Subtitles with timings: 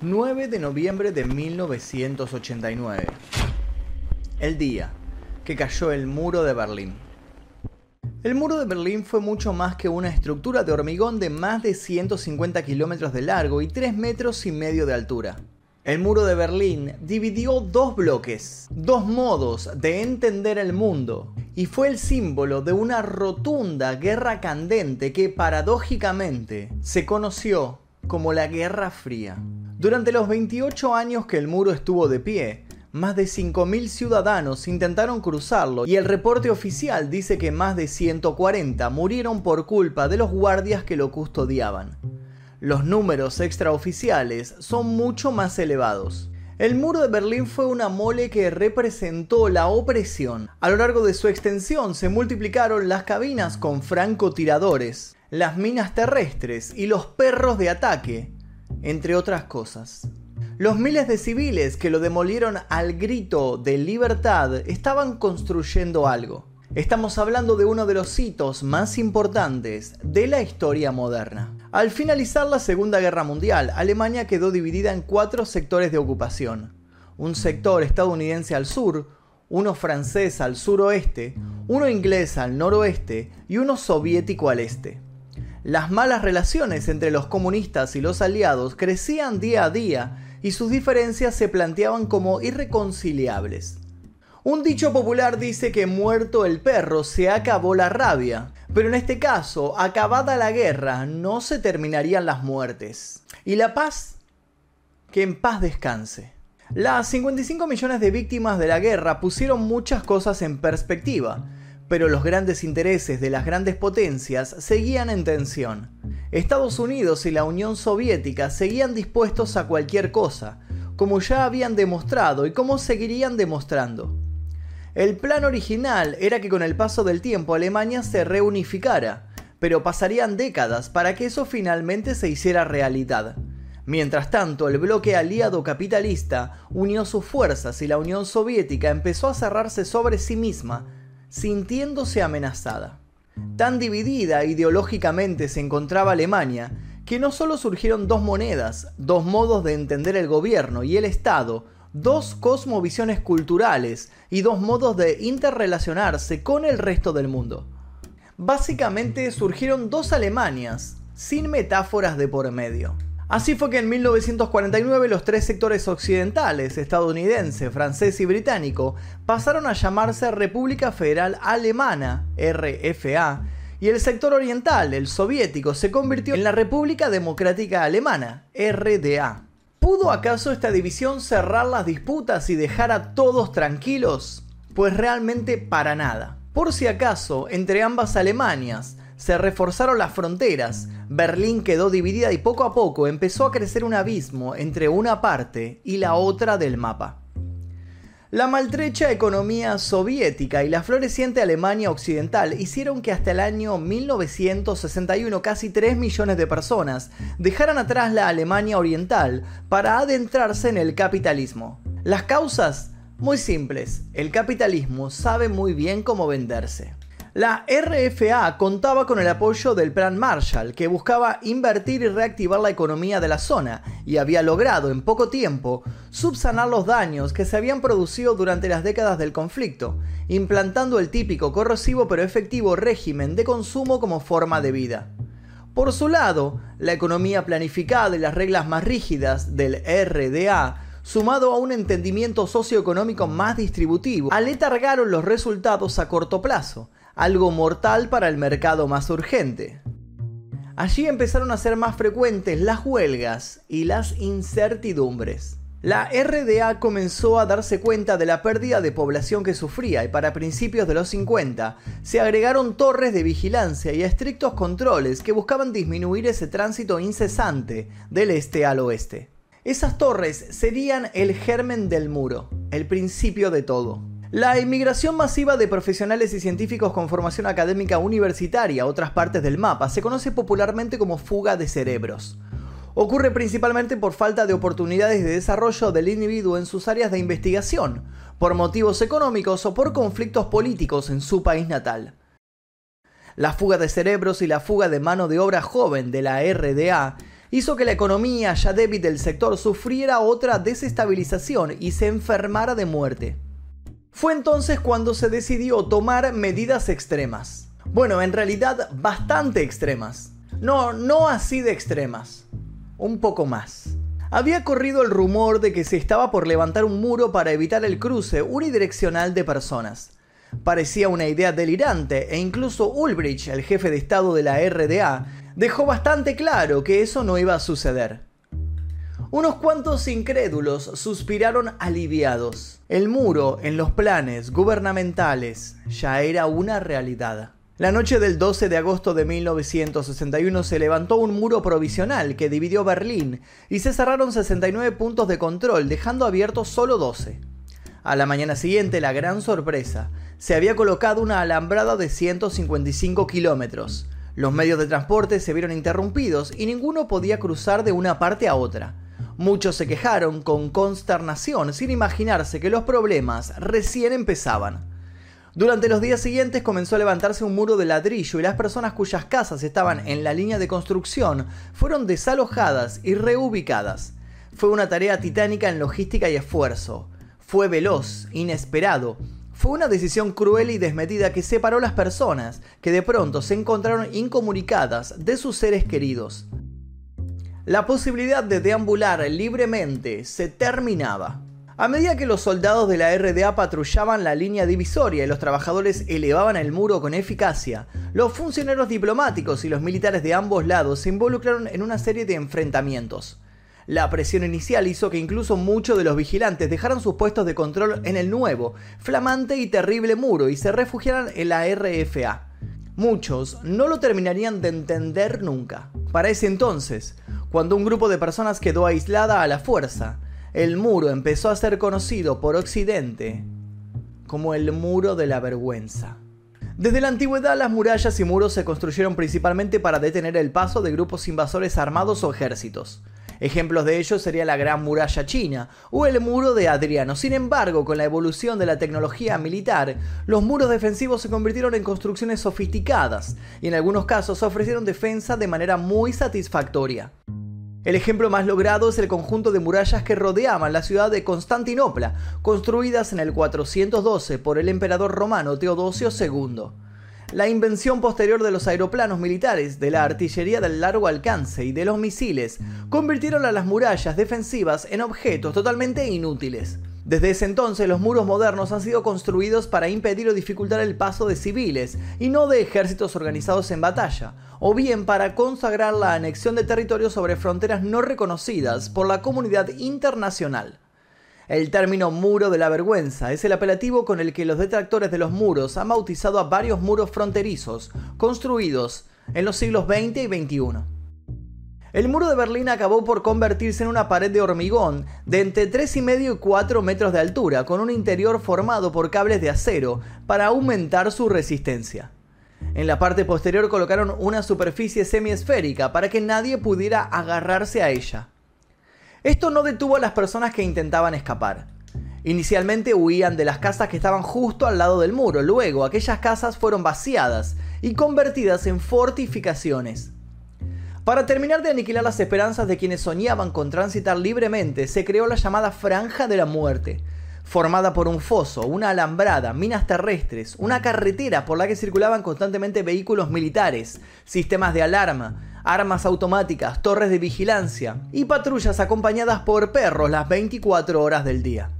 [0.00, 3.04] 9 de noviembre de 1989.
[4.38, 4.92] El día
[5.44, 6.94] que cayó el muro de Berlín.
[8.22, 11.74] El muro de Berlín fue mucho más que una estructura de hormigón de más de
[11.74, 15.40] 150 kilómetros de largo y 3 metros y medio de altura.
[15.82, 21.88] El muro de Berlín dividió dos bloques, dos modos de entender el mundo, y fue
[21.88, 29.38] el símbolo de una rotunda guerra candente que paradójicamente se conoció como la Guerra Fría.
[29.78, 35.20] Durante los 28 años que el muro estuvo de pie, más de 5.000 ciudadanos intentaron
[35.20, 40.32] cruzarlo y el reporte oficial dice que más de 140 murieron por culpa de los
[40.32, 41.96] guardias que lo custodiaban.
[42.58, 46.28] Los números extraoficiales son mucho más elevados.
[46.58, 50.50] El muro de Berlín fue una mole que representó la opresión.
[50.58, 56.72] A lo largo de su extensión se multiplicaron las cabinas con francotiradores, las minas terrestres
[56.74, 58.32] y los perros de ataque,
[58.82, 60.08] entre otras cosas.
[60.58, 66.46] Los miles de civiles que lo demolieron al grito de libertad estaban construyendo algo.
[66.74, 71.56] Estamos hablando de uno de los hitos más importantes de la historia moderna.
[71.72, 76.74] Al finalizar la Segunda Guerra Mundial, Alemania quedó dividida en cuatro sectores de ocupación.
[77.16, 79.08] Un sector estadounidense al sur,
[79.48, 81.36] uno francés al suroeste,
[81.68, 85.00] uno inglés al noroeste y uno soviético al este.
[85.64, 90.70] Las malas relaciones entre los comunistas y los aliados crecían día a día y sus
[90.70, 93.78] diferencias se planteaban como irreconciliables.
[94.44, 99.18] Un dicho popular dice que muerto el perro se acabó la rabia, pero en este
[99.18, 103.24] caso, acabada la guerra, no se terminarían las muertes.
[103.44, 104.16] ¿Y la paz?
[105.10, 106.32] Que en paz descanse.
[106.72, 111.46] Las 55 millones de víctimas de la guerra pusieron muchas cosas en perspectiva,
[111.88, 115.90] pero los grandes intereses de las grandes potencias seguían en tensión.
[116.30, 120.60] Estados Unidos y la Unión Soviética seguían dispuestos a cualquier cosa,
[120.96, 124.14] como ya habían demostrado y como seguirían demostrando.
[124.94, 130.36] El plan original era que con el paso del tiempo Alemania se reunificara, pero pasarían
[130.36, 133.36] décadas para que eso finalmente se hiciera realidad.
[133.86, 139.34] Mientras tanto, el bloque aliado capitalista unió sus fuerzas y la Unión Soviética empezó a
[139.34, 140.97] cerrarse sobre sí misma,
[141.28, 143.00] sintiéndose amenazada.
[143.56, 146.72] Tan dividida ideológicamente se encontraba Alemania,
[147.04, 151.66] que no solo surgieron dos monedas, dos modos de entender el gobierno y el Estado,
[151.92, 157.66] dos cosmovisiones culturales y dos modos de interrelacionarse con el resto del mundo.
[158.36, 162.94] Básicamente surgieron dos Alemanias, sin metáforas de por medio.
[163.28, 168.94] Así fue que en 1949 los tres sectores occidentales, estadounidense, francés y británico,
[169.26, 173.42] pasaron a llamarse República Federal Alemana, RFA,
[173.80, 179.44] y el sector oriental, el soviético, se convirtió en la República Democrática Alemana, RDA.
[179.78, 184.42] ¿Pudo acaso esta división cerrar las disputas y dejar a todos tranquilos?
[184.74, 186.38] Pues realmente para nada.
[186.54, 192.64] Por si acaso, entre ambas Alemanias se reforzaron las fronteras, Berlín quedó dividida y poco
[192.64, 197.20] a poco empezó a crecer un abismo entre una parte y la otra del mapa.
[198.30, 205.42] La maltrecha economía soviética y la floreciente Alemania occidental hicieron que hasta el año 1961
[205.42, 211.80] casi 3 millones de personas dejaran atrás la Alemania oriental para adentrarse en el capitalismo.
[212.04, 212.90] Las causas?
[213.16, 216.97] Muy simples, el capitalismo sabe muy bien cómo venderse.
[217.34, 222.70] La RFA contaba con el apoyo del Plan Marshall, que buscaba invertir y reactivar la
[222.70, 227.58] economía de la zona, y había logrado en poco tiempo subsanar los daños que se
[227.58, 233.44] habían producido durante las décadas del conflicto, implantando el típico corrosivo pero efectivo régimen de
[233.44, 235.10] consumo como forma de vida.
[235.74, 241.58] Por su lado, la economía planificada y las reglas más rígidas del RDA sumado a
[241.58, 248.38] un entendimiento socioeconómico más distributivo, aletargaron los resultados a corto plazo, algo mortal para el
[248.38, 249.82] mercado más urgente.
[250.76, 255.58] Allí empezaron a ser más frecuentes las huelgas y las incertidumbres.
[255.82, 260.32] La RDA comenzó a darse cuenta de la pérdida de población que sufría y para
[260.32, 266.24] principios de los 50 se agregaron torres de vigilancia y estrictos controles que buscaban disminuir
[266.28, 269.28] ese tránsito incesante del este al oeste.
[269.64, 274.02] Esas torres serían el germen del muro, el principio de todo.
[274.30, 279.56] La inmigración masiva de profesionales y científicos con formación académica universitaria a otras partes del
[279.56, 282.36] mapa se conoce popularmente como fuga de cerebros.
[282.92, 288.04] Ocurre principalmente por falta de oportunidades de desarrollo del individuo en sus áreas de investigación,
[288.38, 292.12] por motivos económicos o por conflictos políticos en su país natal.
[293.34, 297.16] La fuga de cerebros y la fuga de mano de obra joven de la RDA
[297.50, 302.84] hizo que la economía ya débil del sector sufriera otra desestabilización y se enfermara de
[302.84, 303.47] muerte.
[304.18, 307.68] Fue entonces cuando se decidió tomar medidas extremas.
[307.84, 310.32] Bueno, en realidad bastante extremas.
[310.60, 312.48] No, no así de extremas.
[312.96, 313.90] Un poco más.
[314.32, 318.00] Había corrido el rumor de que se estaba por levantar un muro para evitar el
[318.00, 320.10] cruce unidireccional de personas.
[320.64, 325.86] Parecía una idea delirante e incluso Ulbricht, el jefe de Estado de la RDA, dejó
[325.86, 328.27] bastante claro que eso no iba a suceder.
[329.30, 332.80] Unos cuantos incrédulos suspiraron aliviados.
[332.88, 337.52] El muro en los planes gubernamentales ya era una realidad.
[337.76, 342.84] La noche del 12 de agosto de 1961 se levantó un muro provisional que dividió
[342.84, 347.38] Berlín y se cerraron 69 puntos de control, dejando abiertos solo 12.
[348.04, 350.08] A la mañana siguiente, la gran sorpresa,
[350.38, 354.06] se había colocado una alambrada de 155 kilómetros.
[354.36, 358.54] Los medios de transporte se vieron interrumpidos y ninguno podía cruzar de una parte a
[358.54, 358.94] otra.
[359.38, 364.90] Muchos se quejaron con consternación sin imaginarse que los problemas recién empezaban.
[365.54, 369.26] Durante los días siguientes comenzó a levantarse un muro de ladrillo y las personas cuyas
[369.26, 374.14] casas estaban en la línea de construcción fueron desalojadas y reubicadas.
[374.56, 377.08] Fue una tarea titánica en logística y esfuerzo.
[377.38, 379.18] Fue veloz, inesperado.
[379.52, 383.54] Fue una decisión cruel y desmedida que separó a las personas que de pronto se
[383.54, 386.48] encontraron incomunicadas de sus seres queridos.
[387.68, 391.42] La posibilidad de deambular libremente se terminaba.
[391.76, 396.06] A medida que los soldados de la RDA patrullaban la línea divisoria y los trabajadores
[396.08, 401.10] elevaban el muro con eficacia, los funcionarios diplomáticos y los militares de ambos lados se
[401.10, 403.38] involucraron en una serie de enfrentamientos.
[403.84, 408.00] La presión inicial hizo que incluso muchos de los vigilantes dejaran sus puestos de control
[408.04, 412.46] en el nuevo, flamante y terrible muro y se refugiaran en la RFA.
[412.96, 415.90] Muchos no lo terminarían de entender nunca.
[416.10, 417.14] Para ese entonces,
[417.50, 420.18] cuando un grupo de personas quedó aislada a la fuerza,
[420.52, 423.44] el muro empezó a ser conocido por Occidente
[424.26, 426.18] como el muro de la vergüenza.
[426.76, 430.92] Desde la antigüedad las murallas y muros se construyeron principalmente para detener el paso de
[430.92, 433.02] grupos invasores armados o ejércitos.
[433.40, 437.14] Ejemplos de ello sería la Gran Muralla China o el Muro de Adriano.
[437.16, 439.96] Sin embargo, con la evolución de la tecnología militar,
[440.26, 445.46] los muros defensivos se convirtieron en construcciones sofisticadas y en algunos casos ofrecieron defensa de
[445.46, 447.12] manera muy satisfactoria.
[447.84, 452.14] El ejemplo más logrado es el conjunto de murallas que rodeaban la ciudad de Constantinopla,
[452.42, 456.72] construidas en el 412 por el emperador romano Teodosio II.
[457.32, 461.84] La invención posterior de los aeroplanos militares, de la artillería del largo alcance y de
[461.84, 462.58] los misiles
[462.88, 466.78] convirtieron a las murallas defensivas en objetos totalmente inútiles.
[467.08, 471.26] Desde ese entonces los muros modernos han sido construidos para impedir o dificultar el paso
[471.26, 476.54] de civiles y no de ejércitos organizados en batalla, o bien para consagrar la anexión
[476.54, 480.80] de territorios sobre fronteras no reconocidas por la comunidad internacional.
[481.48, 485.16] El término muro de la vergüenza es el apelativo con el que los detractores de
[485.16, 490.97] los muros han bautizado a varios muros fronterizos construidos en los siglos XX y XXI.
[491.94, 496.34] El muro de Berlín acabó por convertirse en una pared de hormigón de entre 3,5
[496.34, 501.10] y 4 metros de altura, con un interior formado por cables de acero para aumentar
[501.12, 502.10] su resistencia.
[502.74, 508.28] En la parte posterior colocaron una superficie semiesférica para que nadie pudiera agarrarse a ella.
[509.22, 511.68] Esto no detuvo a las personas que intentaban escapar.
[512.22, 516.58] Inicialmente huían de las casas que estaban justo al lado del muro, luego aquellas casas
[516.58, 520.12] fueron vaciadas y convertidas en fortificaciones.
[521.08, 525.36] Para terminar de aniquilar las esperanzas de quienes soñaban con transitar libremente, se creó la
[525.36, 527.00] llamada Franja de la Muerte,
[527.44, 532.82] formada por un foso, una alambrada, minas terrestres, una carretera por la que circulaban constantemente
[532.82, 540.10] vehículos militares, sistemas de alarma, armas automáticas, torres de vigilancia y patrullas acompañadas por perros
[540.10, 541.70] las 24 horas del día.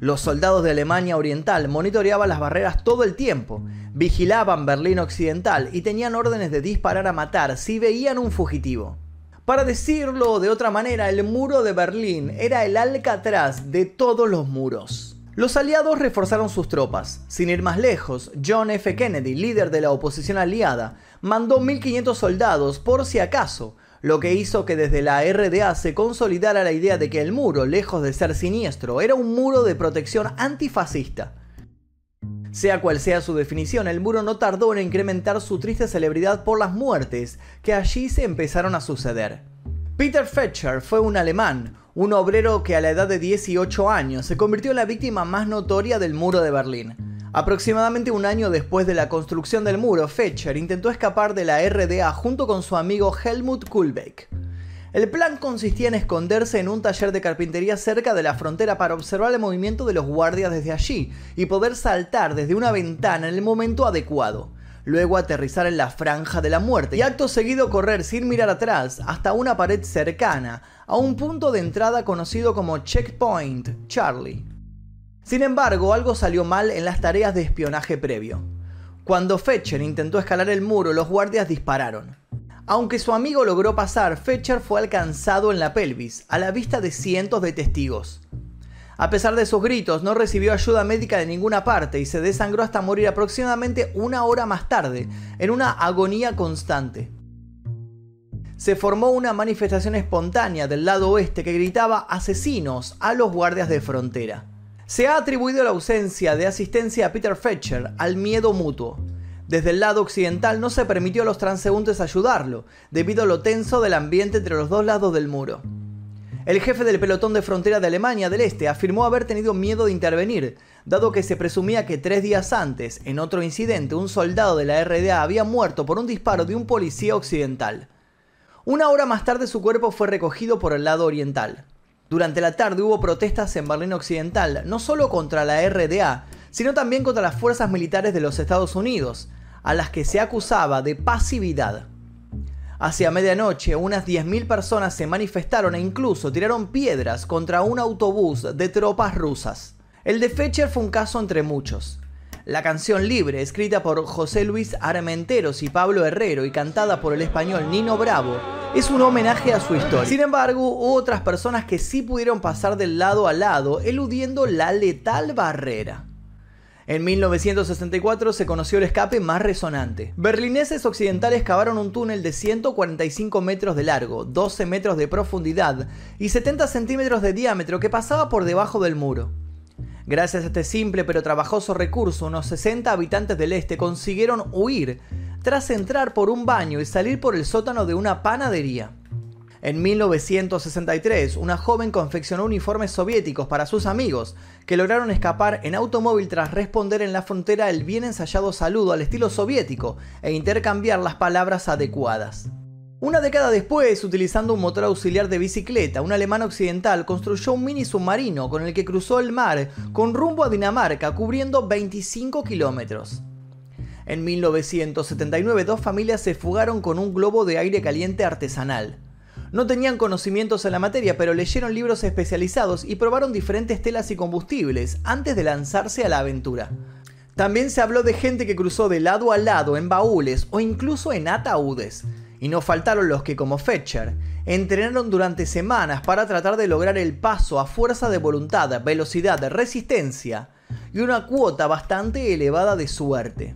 [0.00, 5.82] Los soldados de Alemania Oriental monitoreaban las barreras todo el tiempo, vigilaban Berlín Occidental y
[5.82, 8.96] tenían órdenes de disparar a matar si veían un fugitivo.
[9.44, 14.48] Para decirlo de otra manera, el muro de Berlín era el alcatraz de todos los
[14.48, 15.18] muros.
[15.34, 17.20] Los aliados reforzaron sus tropas.
[17.28, 18.96] Sin ir más lejos, John F.
[18.96, 24.64] Kennedy, líder de la oposición aliada, mandó 1.500 soldados por si acaso, lo que hizo
[24.64, 28.34] que desde la RDA se consolidara la idea de que el muro, lejos de ser
[28.34, 31.34] siniestro, era un muro de protección antifascista.
[32.50, 36.58] Sea cual sea su definición, el muro no tardó en incrementar su triste celebridad por
[36.58, 39.42] las muertes que allí se empezaron a suceder.
[39.96, 44.36] Peter Fetcher fue un alemán, un obrero que a la edad de 18 años se
[44.36, 47.09] convirtió en la víctima más notoria del muro de Berlín.
[47.32, 52.10] Aproximadamente un año después de la construcción del muro, Fetcher intentó escapar de la RDA
[52.12, 54.28] junto con su amigo Helmut Kulbeck.
[54.92, 58.94] El plan consistía en esconderse en un taller de carpintería cerca de la frontera para
[58.94, 63.34] observar el movimiento de los guardias desde allí y poder saltar desde una ventana en
[63.36, 64.50] el momento adecuado.
[64.84, 69.00] Luego aterrizar en la franja de la muerte y acto seguido correr sin mirar atrás
[69.06, 74.49] hasta una pared cercana, a un punto de entrada conocido como Checkpoint Charlie.
[75.22, 78.42] Sin embargo, algo salió mal en las tareas de espionaje previo.
[79.04, 82.16] Cuando Fetcher intentó escalar el muro, los guardias dispararon.
[82.66, 86.90] Aunque su amigo logró pasar, Fetcher fue alcanzado en la pelvis, a la vista de
[86.92, 88.20] cientos de testigos.
[88.96, 92.62] A pesar de sus gritos, no recibió ayuda médica de ninguna parte y se desangró
[92.62, 95.08] hasta morir aproximadamente una hora más tarde,
[95.38, 97.10] en una agonía constante.
[98.58, 103.80] Se formó una manifestación espontánea del lado oeste que gritaba asesinos a los guardias de
[103.80, 104.49] frontera.
[104.90, 108.98] Se ha atribuido la ausencia de asistencia a Peter Fetcher al miedo mutuo.
[109.46, 113.80] Desde el lado occidental no se permitió a los transeúntes ayudarlo, debido a lo tenso
[113.80, 115.62] del ambiente entre los dos lados del muro.
[116.44, 119.92] El jefe del pelotón de frontera de Alemania del Este afirmó haber tenido miedo de
[119.92, 124.64] intervenir, dado que se presumía que tres días antes, en otro incidente, un soldado de
[124.64, 127.86] la RDA había muerto por un disparo de un policía occidental.
[128.64, 131.64] Una hora más tarde su cuerpo fue recogido por el lado oriental.
[132.10, 137.04] Durante la tarde hubo protestas en Berlín Occidental, no solo contra la RDA, sino también
[137.04, 139.28] contra las fuerzas militares de los Estados Unidos,
[139.62, 141.86] a las que se acusaba de pasividad.
[142.80, 148.68] Hacia medianoche, unas 10.000 personas se manifestaron e incluso tiraron piedras contra un autobús de
[148.68, 149.76] tropas rusas.
[150.02, 152.00] El de Fetcher fue un caso entre muchos.
[152.50, 157.22] La canción Libre, escrita por José Luis Armenteros y Pablo Herrero y cantada por el
[157.22, 158.38] español Nino Bravo,
[158.74, 160.04] es un homenaje a su historia.
[160.04, 164.72] Sin embargo, hubo otras personas que sí pudieron pasar del lado a lado, eludiendo la
[164.72, 166.06] letal barrera.
[166.88, 170.12] En 1964 se conoció el escape más resonante.
[170.16, 175.86] Berlineses occidentales cavaron un túnel de 145 metros de largo, 12 metros de profundidad
[176.18, 179.30] y 70 centímetros de diámetro que pasaba por debajo del muro.
[180.10, 184.98] Gracias a este simple pero trabajoso recurso, unos 60 habitantes del este consiguieron huir
[185.44, 188.90] tras entrar por un baño y salir por el sótano de una panadería.
[189.62, 194.34] En 1963, una joven confeccionó uniformes soviéticos para sus amigos,
[194.66, 199.02] que lograron escapar en automóvil tras responder en la frontera el bien ensayado saludo al
[199.02, 202.50] estilo soviético e intercambiar las palabras adecuadas.
[203.02, 207.86] Una década después, utilizando un motor auxiliar de bicicleta, un alemán occidental construyó un mini
[207.86, 213.22] submarino con el que cruzó el mar con rumbo a Dinamarca, cubriendo 25 kilómetros.
[214.04, 218.98] En 1979, dos familias se fugaron con un globo de aire caliente artesanal.
[219.50, 224.16] No tenían conocimientos en la materia, pero leyeron libros especializados y probaron diferentes telas y
[224.16, 226.70] combustibles antes de lanzarse a la aventura.
[227.34, 231.14] También se habló de gente que cruzó de lado a lado en baúles o incluso
[231.14, 232.04] en ataúdes.
[232.40, 234.16] Y no faltaron los que, como Fetcher,
[234.46, 240.48] entrenaron durante semanas para tratar de lograr el paso a fuerza de voluntad, velocidad, resistencia
[240.92, 243.54] y una cuota bastante elevada de suerte.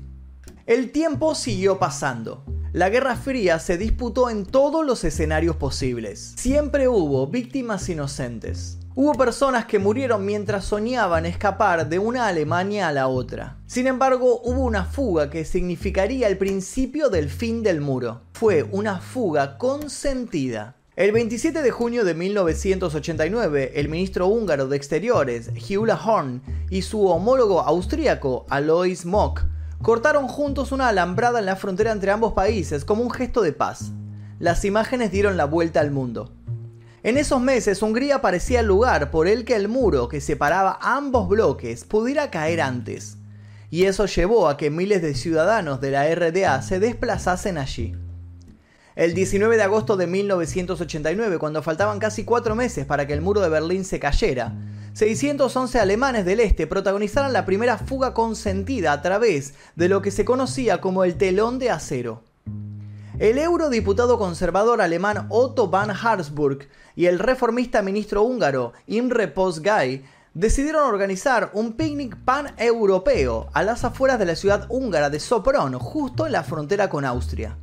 [0.66, 6.34] El tiempo siguió pasando la Guerra Fría se disputó en todos los escenarios posibles.
[6.36, 8.78] Siempre hubo víctimas inocentes.
[8.96, 13.56] Hubo personas que murieron mientras soñaban escapar de una Alemania a la otra.
[13.66, 18.20] Sin embargo, hubo una fuga que significaría el principio del fin del muro.
[18.34, 20.76] Fue una fuga consentida.
[20.94, 27.08] El 27 de junio de 1989, el ministro húngaro de Exteriores, Gyula Horn, y su
[27.08, 29.42] homólogo austríaco, Alois Mock,
[29.82, 33.90] cortaron juntos una alambrada en la frontera entre ambos países como un gesto de paz.
[34.38, 36.30] Las imágenes dieron la vuelta al mundo.
[37.04, 41.28] En esos meses Hungría parecía el lugar por el que el muro que separaba ambos
[41.28, 43.18] bloques pudiera caer antes.
[43.68, 47.94] Y eso llevó a que miles de ciudadanos de la RDA se desplazasen allí.
[48.96, 53.42] El 19 de agosto de 1989, cuando faltaban casi cuatro meses para que el muro
[53.42, 54.54] de Berlín se cayera,
[54.94, 60.24] 611 alemanes del este protagonizaron la primera fuga consentida a través de lo que se
[60.24, 62.22] conocía como el telón de acero.
[63.20, 66.66] El eurodiputado conservador alemán Otto van Habsburg
[66.96, 70.04] y el reformista ministro húngaro Imre Postgay
[70.34, 76.26] decidieron organizar un picnic pan-europeo a las afueras de la ciudad húngara de Sopron, justo
[76.26, 77.56] en la frontera con Austria.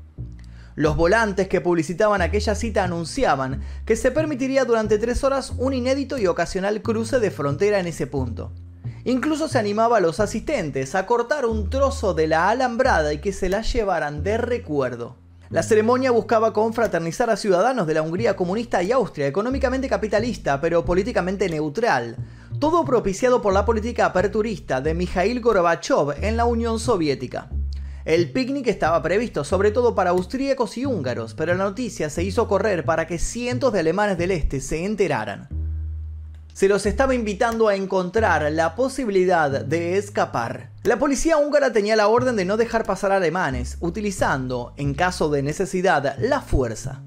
[0.76, 6.18] Los volantes que publicitaban aquella cita anunciaban que se permitiría durante tres horas un inédito
[6.18, 8.54] y ocasional cruce de frontera en ese punto.
[9.04, 13.34] Incluso se animaba a los asistentes a cortar un trozo de la alambrada y que
[13.34, 15.18] se la llevaran de recuerdo.
[15.52, 20.86] La ceremonia buscaba confraternizar a ciudadanos de la Hungría comunista y Austria, económicamente capitalista pero
[20.86, 22.16] políticamente neutral,
[22.58, 27.50] todo propiciado por la política aperturista de Mikhail Gorbachev en la Unión Soviética.
[28.06, 32.48] El picnic estaba previsto sobre todo para austríacos y húngaros, pero la noticia se hizo
[32.48, 35.50] correr para que cientos de alemanes del este se enteraran.
[36.54, 40.70] Se los estaba invitando a encontrar la posibilidad de escapar.
[40.84, 45.44] La policía húngara tenía la orden de no dejar pasar alemanes, utilizando, en caso de
[45.44, 47.04] necesidad, la fuerza.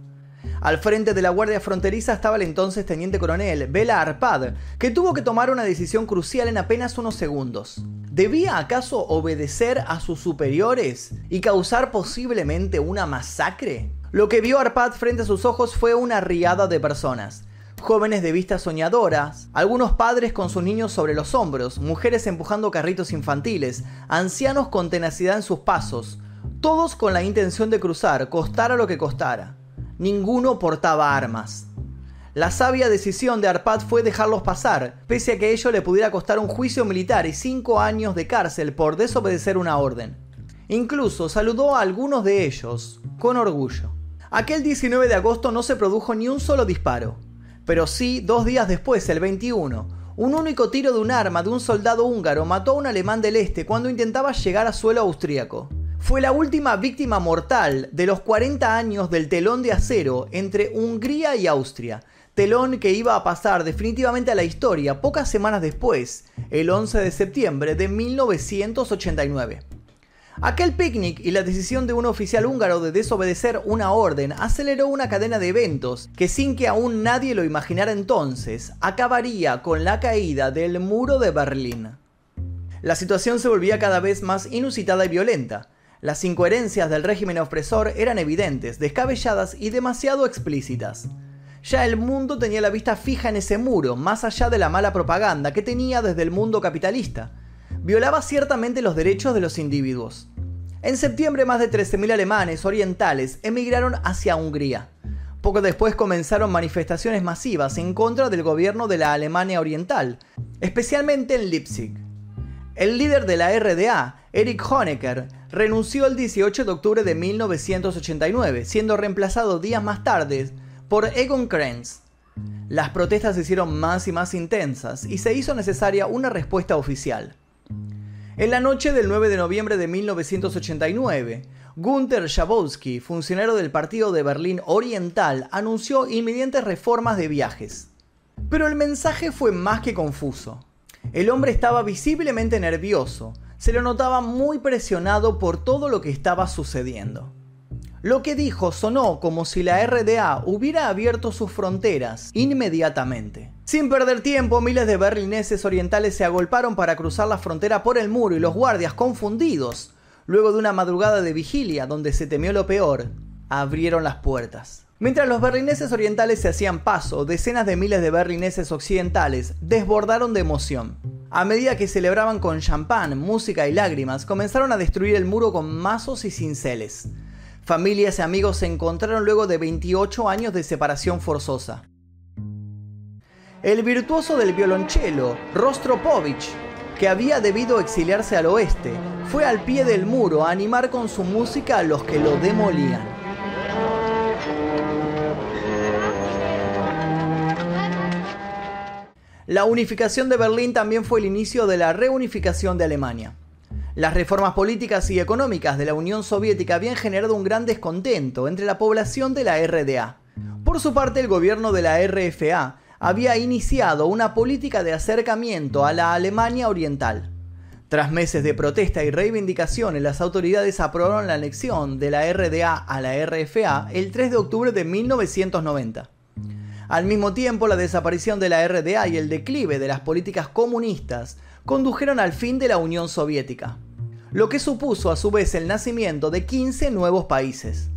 [0.63, 5.13] Al frente de la Guardia Fronteriza estaba el entonces teniente coronel Bela Arpad, que tuvo
[5.13, 7.83] que tomar una decisión crucial en apenas unos segundos.
[8.11, 13.93] ¿Debía acaso obedecer a sus superiores y causar posiblemente una masacre?
[14.11, 17.45] Lo que vio Arpad frente a sus ojos fue una riada de personas
[17.85, 23.13] jóvenes de vistas soñadoras, algunos padres con sus niños sobre los hombros, mujeres empujando carritos
[23.13, 26.19] infantiles, ancianos con tenacidad en sus pasos,
[26.63, 29.59] todos con la intención de cruzar, costara lo que costara.
[29.99, 31.67] Ninguno portaba armas.
[32.33, 36.39] La sabia decisión de Arpad fue dejarlos pasar, pese a que ello le pudiera costar
[36.39, 40.17] un juicio militar y cinco años de cárcel por desobedecer una orden.
[40.69, 43.93] Incluso saludó a algunos de ellos con orgullo.
[44.31, 47.17] Aquel 19 de agosto no se produjo ni un solo disparo.
[47.65, 51.61] Pero sí, dos días después, el 21, un único tiro de un arma de un
[51.61, 55.71] soldado húngaro mató a un alemán del este cuando intentaba llegar a suelo austríaco.
[55.99, 61.37] Fue la última víctima mortal de los 40 años del telón de acero entre Hungría
[61.37, 62.03] y Austria,
[62.35, 67.11] telón que iba a pasar definitivamente a la historia pocas semanas después, el 11 de
[67.11, 69.61] septiembre de 1989.
[70.43, 75.09] Aquel picnic y la decisión de un oficial húngaro de desobedecer una orden aceleró una
[75.09, 80.51] cadena de eventos que sin que aún nadie lo imaginara entonces, acabaría con la caída
[80.51, 81.97] del muro de Berlín.
[82.83, 85.69] La situación se volvía cada vez más inusitada y violenta.
[86.01, 91.07] Las incoherencias del régimen opresor eran evidentes, descabelladas y demasiado explícitas.
[91.63, 94.93] Ya el mundo tenía la vista fija en ese muro, más allá de la mala
[94.93, 97.31] propaganda que tenía desde el mundo capitalista
[97.85, 100.31] violaba ciertamente los derechos de los individuos.
[100.81, 104.89] En septiembre más de 13.000 alemanes orientales emigraron hacia Hungría.
[105.43, 110.19] Poco después comenzaron manifestaciones masivas en contra del gobierno de la Alemania Oriental,
[110.63, 111.95] especialmente en Leipzig.
[112.75, 118.97] El líder de la RDA, Erich Honecker, renunció el 18 de octubre de 1989, siendo
[118.97, 120.51] reemplazado días más tarde
[120.89, 122.01] por Egon Krenz.
[122.69, 127.37] Las protestas se hicieron más y más intensas y se hizo necesaria una respuesta oficial.
[128.37, 131.43] En la noche del 9 de noviembre de 1989,
[131.77, 137.91] Gunther Schabowski, funcionario del Partido de Berlín Oriental, anunció inminentes reformas de viajes.
[138.51, 140.67] Pero el mensaje fue más que confuso.
[141.13, 146.49] El hombre estaba visiblemente nervioso, se lo notaba muy presionado por todo lo que estaba
[146.49, 147.33] sucediendo.
[148.03, 153.54] Lo que dijo sonó como si la RDA hubiera abierto sus fronteras inmediatamente.
[153.65, 158.11] Sin perder tiempo, miles de berlineses orientales se agolparon para cruzar la frontera por el
[158.11, 159.95] muro y los guardias, confundidos,
[160.27, 163.07] luego de una madrugada de vigilia donde se temió lo peor,
[163.49, 164.85] abrieron las puertas.
[164.99, 170.41] Mientras los berlineses orientales se hacían paso, decenas de miles de berlineses occidentales desbordaron de
[170.41, 170.99] emoción.
[171.31, 175.75] A medida que celebraban con champán, música y lágrimas, comenzaron a destruir el muro con
[175.75, 177.09] mazos y cinceles.
[177.63, 181.85] Familias y amigos se encontraron luego de 28 años de separación forzosa.
[183.65, 186.51] El virtuoso del violonchelo, Rostropovich,
[186.99, 188.93] que había debido exiliarse al oeste,
[189.33, 193.01] fue al pie del muro a animar con su música a los que lo demolían.
[199.47, 203.33] La unificación de Berlín también fue el inicio de la reunificación de Alemania.
[203.95, 208.67] Las reformas políticas y económicas de la Unión Soviética habían generado un gran descontento entre
[208.67, 210.19] la población de la RDA.
[210.65, 215.93] Por su parte, el gobierno de la RFA había iniciado una política de acercamiento a
[215.93, 217.31] la Alemania Oriental.
[217.91, 223.03] Tras meses de protesta y reivindicaciones, las autoridades aprobaron la anexión de la RDA a
[223.03, 226.09] la RFA el 3 de octubre de 1990.
[226.89, 231.37] Al mismo tiempo, la desaparición de la RDA y el declive de las políticas comunistas
[231.67, 233.77] condujeron al fin de la Unión Soviética,
[234.33, 237.91] lo que supuso a su vez el nacimiento de 15 nuevos países.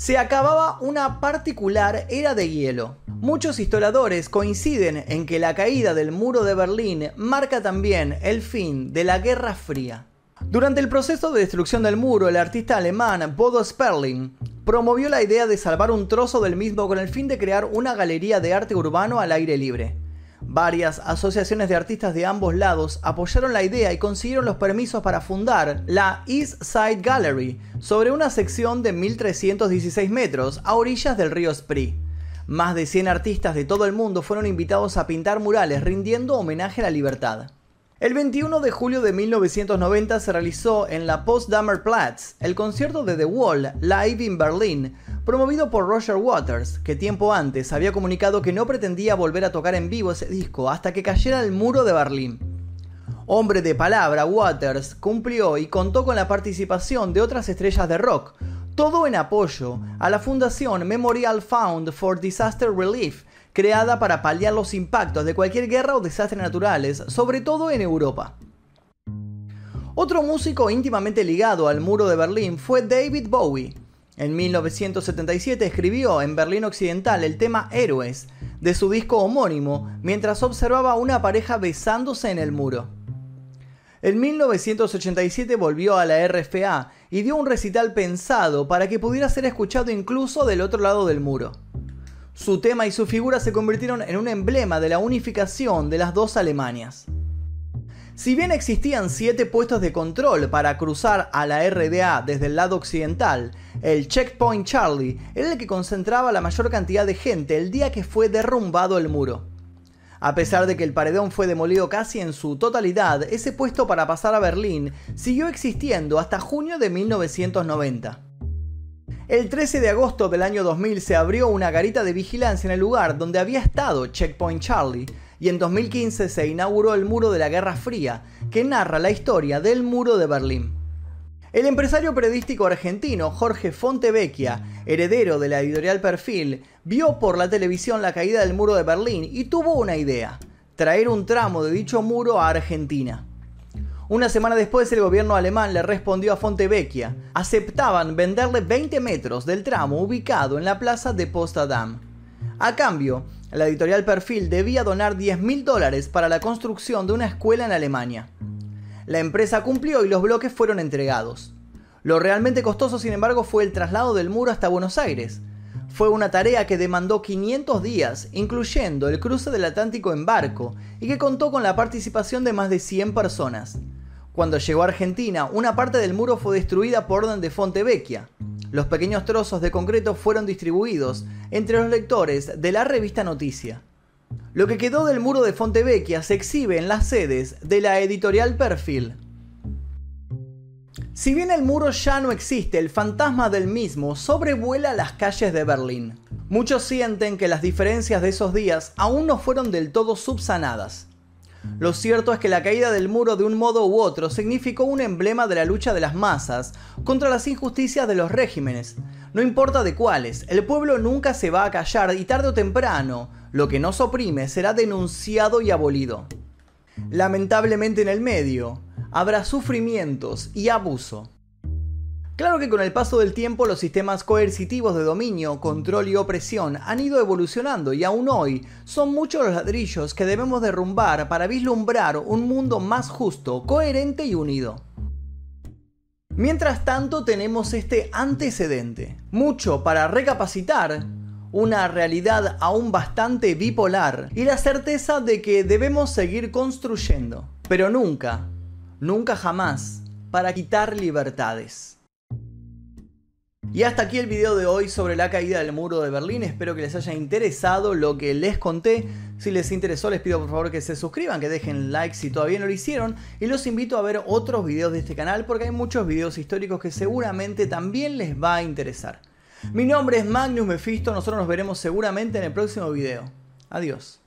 [0.00, 2.96] Se acababa una particular era de hielo.
[3.06, 8.94] Muchos historiadores coinciden en que la caída del muro de Berlín marca también el fin
[8.94, 10.06] de la Guerra Fría.
[10.40, 15.46] Durante el proceso de destrucción del muro, el artista alemán Bodo Sperling promovió la idea
[15.46, 18.74] de salvar un trozo del mismo con el fin de crear una galería de arte
[18.74, 19.98] urbano al aire libre.
[20.42, 25.20] Varias asociaciones de artistas de ambos lados apoyaron la idea y consiguieron los permisos para
[25.20, 31.54] fundar la East Side Gallery sobre una sección de 1316 metros a orillas del río
[31.54, 31.94] Spree.
[32.46, 36.80] Más de 100 artistas de todo el mundo fueron invitados a pintar murales rindiendo homenaje
[36.80, 37.50] a la libertad.
[38.00, 43.14] El 21 de julio de 1990 se realizó en la Potsdamer Platz el concierto de
[43.14, 48.54] The Wall Live in Berlin, promovido por Roger Waters, que tiempo antes había comunicado que
[48.54, 51.92] no pretendía volver a tocar en vivo ese disco hasta que cayera el muro de
[51.92, 52.38] Berlín.
[53.26, 58.32] Hombre de palabra, Waters cumplió y contó con la participación de otras estrellas de rock,
[58.76, 64.74] todo en apoyo a la fundación Memorial Fund for Disaster Relief, creada para paliar los
[64.74, 68.36] impactos de cualquier guerra o desastres naturales, sobre todo en Europa.
[69.94, 73.74] Otro músico íntimamente ligado al muro de Berlín fue David Bowie.
[74.16, 78.28] En 1977 escribió en Berlín Occidental el tema Héroes
[78.60, 82.88] de su disco homónimo mientras observaba a una pareja besándose en el muro.
[84.02, 89.44] En 1987 volvió a la RFA y dio un recital pensado para que pudiera ser
[89.44, 91.52] escuchado incluso del otro lado del muro.
[92.34, 96.14] Su tema y su figura se convirtieron en un emblema de la unificación de las
[96.14, 97.06] dos Alemanias.
[98.14, 102.76] Si bien existían siete puestos de control para cruzar a la RDA desde el lado
[102.76, 107.90] occidental, el Checkpoint Charlie era el que concentraba la mayor cantidad de gente el día
[107.90, 109.48] que fue derrumbado el muro.
[110.20, 114.06] A pesar de que el paredón fue demolido casi en su totalidad, ese puesto para
[114.06, 118.29] pasar a Berlín siguió existiendo hasta junio de 1990.
[119.30, 122.80] El 13 de agosto del año 2000 se abrió una garita de vigilancia en el
[122.80, 125.06] lugar donde había estado Checkpoint Charlie
[125.38, 129.60] y en 2015 se inauguró el Muro de la Guerra Fría, que narra la historia
[129.60, 130.74] del Muro de Berlín.
[131.52, 138.02] El empresario periodístico argentino Jorge Fontevecchia, heredero de la editorial Perfil, vio por la televisión
[138.02, 140.40] la caída del muro de Berlín y tuvo una idea,
[140.74, 143.29] traer un tramo de dicho muro a Argentina.
[144.10, 149.62] Una semana después el gobierno alemán le respondió a Fontevecchia, aceptaban venderle 20 metros del
[149.62, 152.00] tramo ubicado en la plaza de Postadam.
[152.58, 157.26] A cambio, la editorial Perfil debía donar 10 mil dólares para la construcción de una
[157.26, 158.28] escuela en Alemania.
[159.06, 161.54] La empresa cumplió y los bloques fueron entregados.
[162.02, 165.40] Lo realmente costoso, sin embargo, fue el traslado del muro hasta Buenos Aires.
[165.88, 171.06] Fue una tarea que demandó 500 días, incluyendo el cruce del Atlántico en barco, y
[171.06, 173.78] que contó con la participación de más de 100 personas.
[174.40, 178.30] Cuando llegó a Argentina, una parte del muro fue destruida por orden de Fontevecchia.
[178.70, 183.82] Los pequeños trozos de concreto fueron distribuidos entre los lectores de la revista Noticia.
[184.54, 188.56] Lo que quedó del muro de Fontevecchia se exhibe en las sedes de la editorial
[188.56, 189.14] Perfil.
[191.12, 195.64] Si bien el muro ya no existe, el fantasma del mismo sobrevuela las calles de
[195.64, 196.18] Berlín.
[196.48, 201.09] Muchos sienten que las diferencias de esos días aún no fueron del todo subsanadas.
[201.78, 205.00] Lo cierto es que la caída del muro de un modo u otro significó un
[205.00, 206.72] emblema de la lucha de las masas
[207.04, 208.96] contra las injusticias de los regímenes.
[209.32, 213.30] No importa de cuáles, el pueblo nunca se va a callar y tarde o temprano
[213.52, 216.26] lo que nos oprime será denunciado y abolido.
[217.10, 221.30] Lamentablemente en el medio habrá sufrimientos y abuso.
[222.40, 226.78] Claro que con el paso del tiempo los sistemas coercitivos de dominio, control y opresión
[226.82, 232.16] han ido evolucionando y aún hoy son muchos los ladrillos que debemos derrumbar para vislumbrar
[232.16, 234.76] un mundo más justo, coherente y unido.
[236.30, 241.04] Mientras tanto tenemos este antecedente, mucho para recapacitar
[241.52, 248.48] una realidad aún bastante bipolar y la certeza de que debemos seguir construyendo, pero nunca,
[248.98, 251.99] nunca jamás, para quitar libertades.
[253.72, 256.42] Y hasta aquí el video de hoy sobre la caída del muro de Berlín.
[256.42, 259.06] Espero que les haya interesado lo que les conté.
[259.38, 262.58] Si les interesó les pido por favor que se suscriban, que dejen like si todavía
[262.58, 263.14] no lo hicieron.
[263.38, 266.80] Y los invito a ver otros videos de este canal porque hay muchos videos históricos
[266.80, 269.22] que seguramente también les va a interesar.
[269.72, 273.30] Mi nombre es Magnus Mephisto, nosotros nos veremos seguramente en el próximo video.
[273.68, 274.19] Adiós.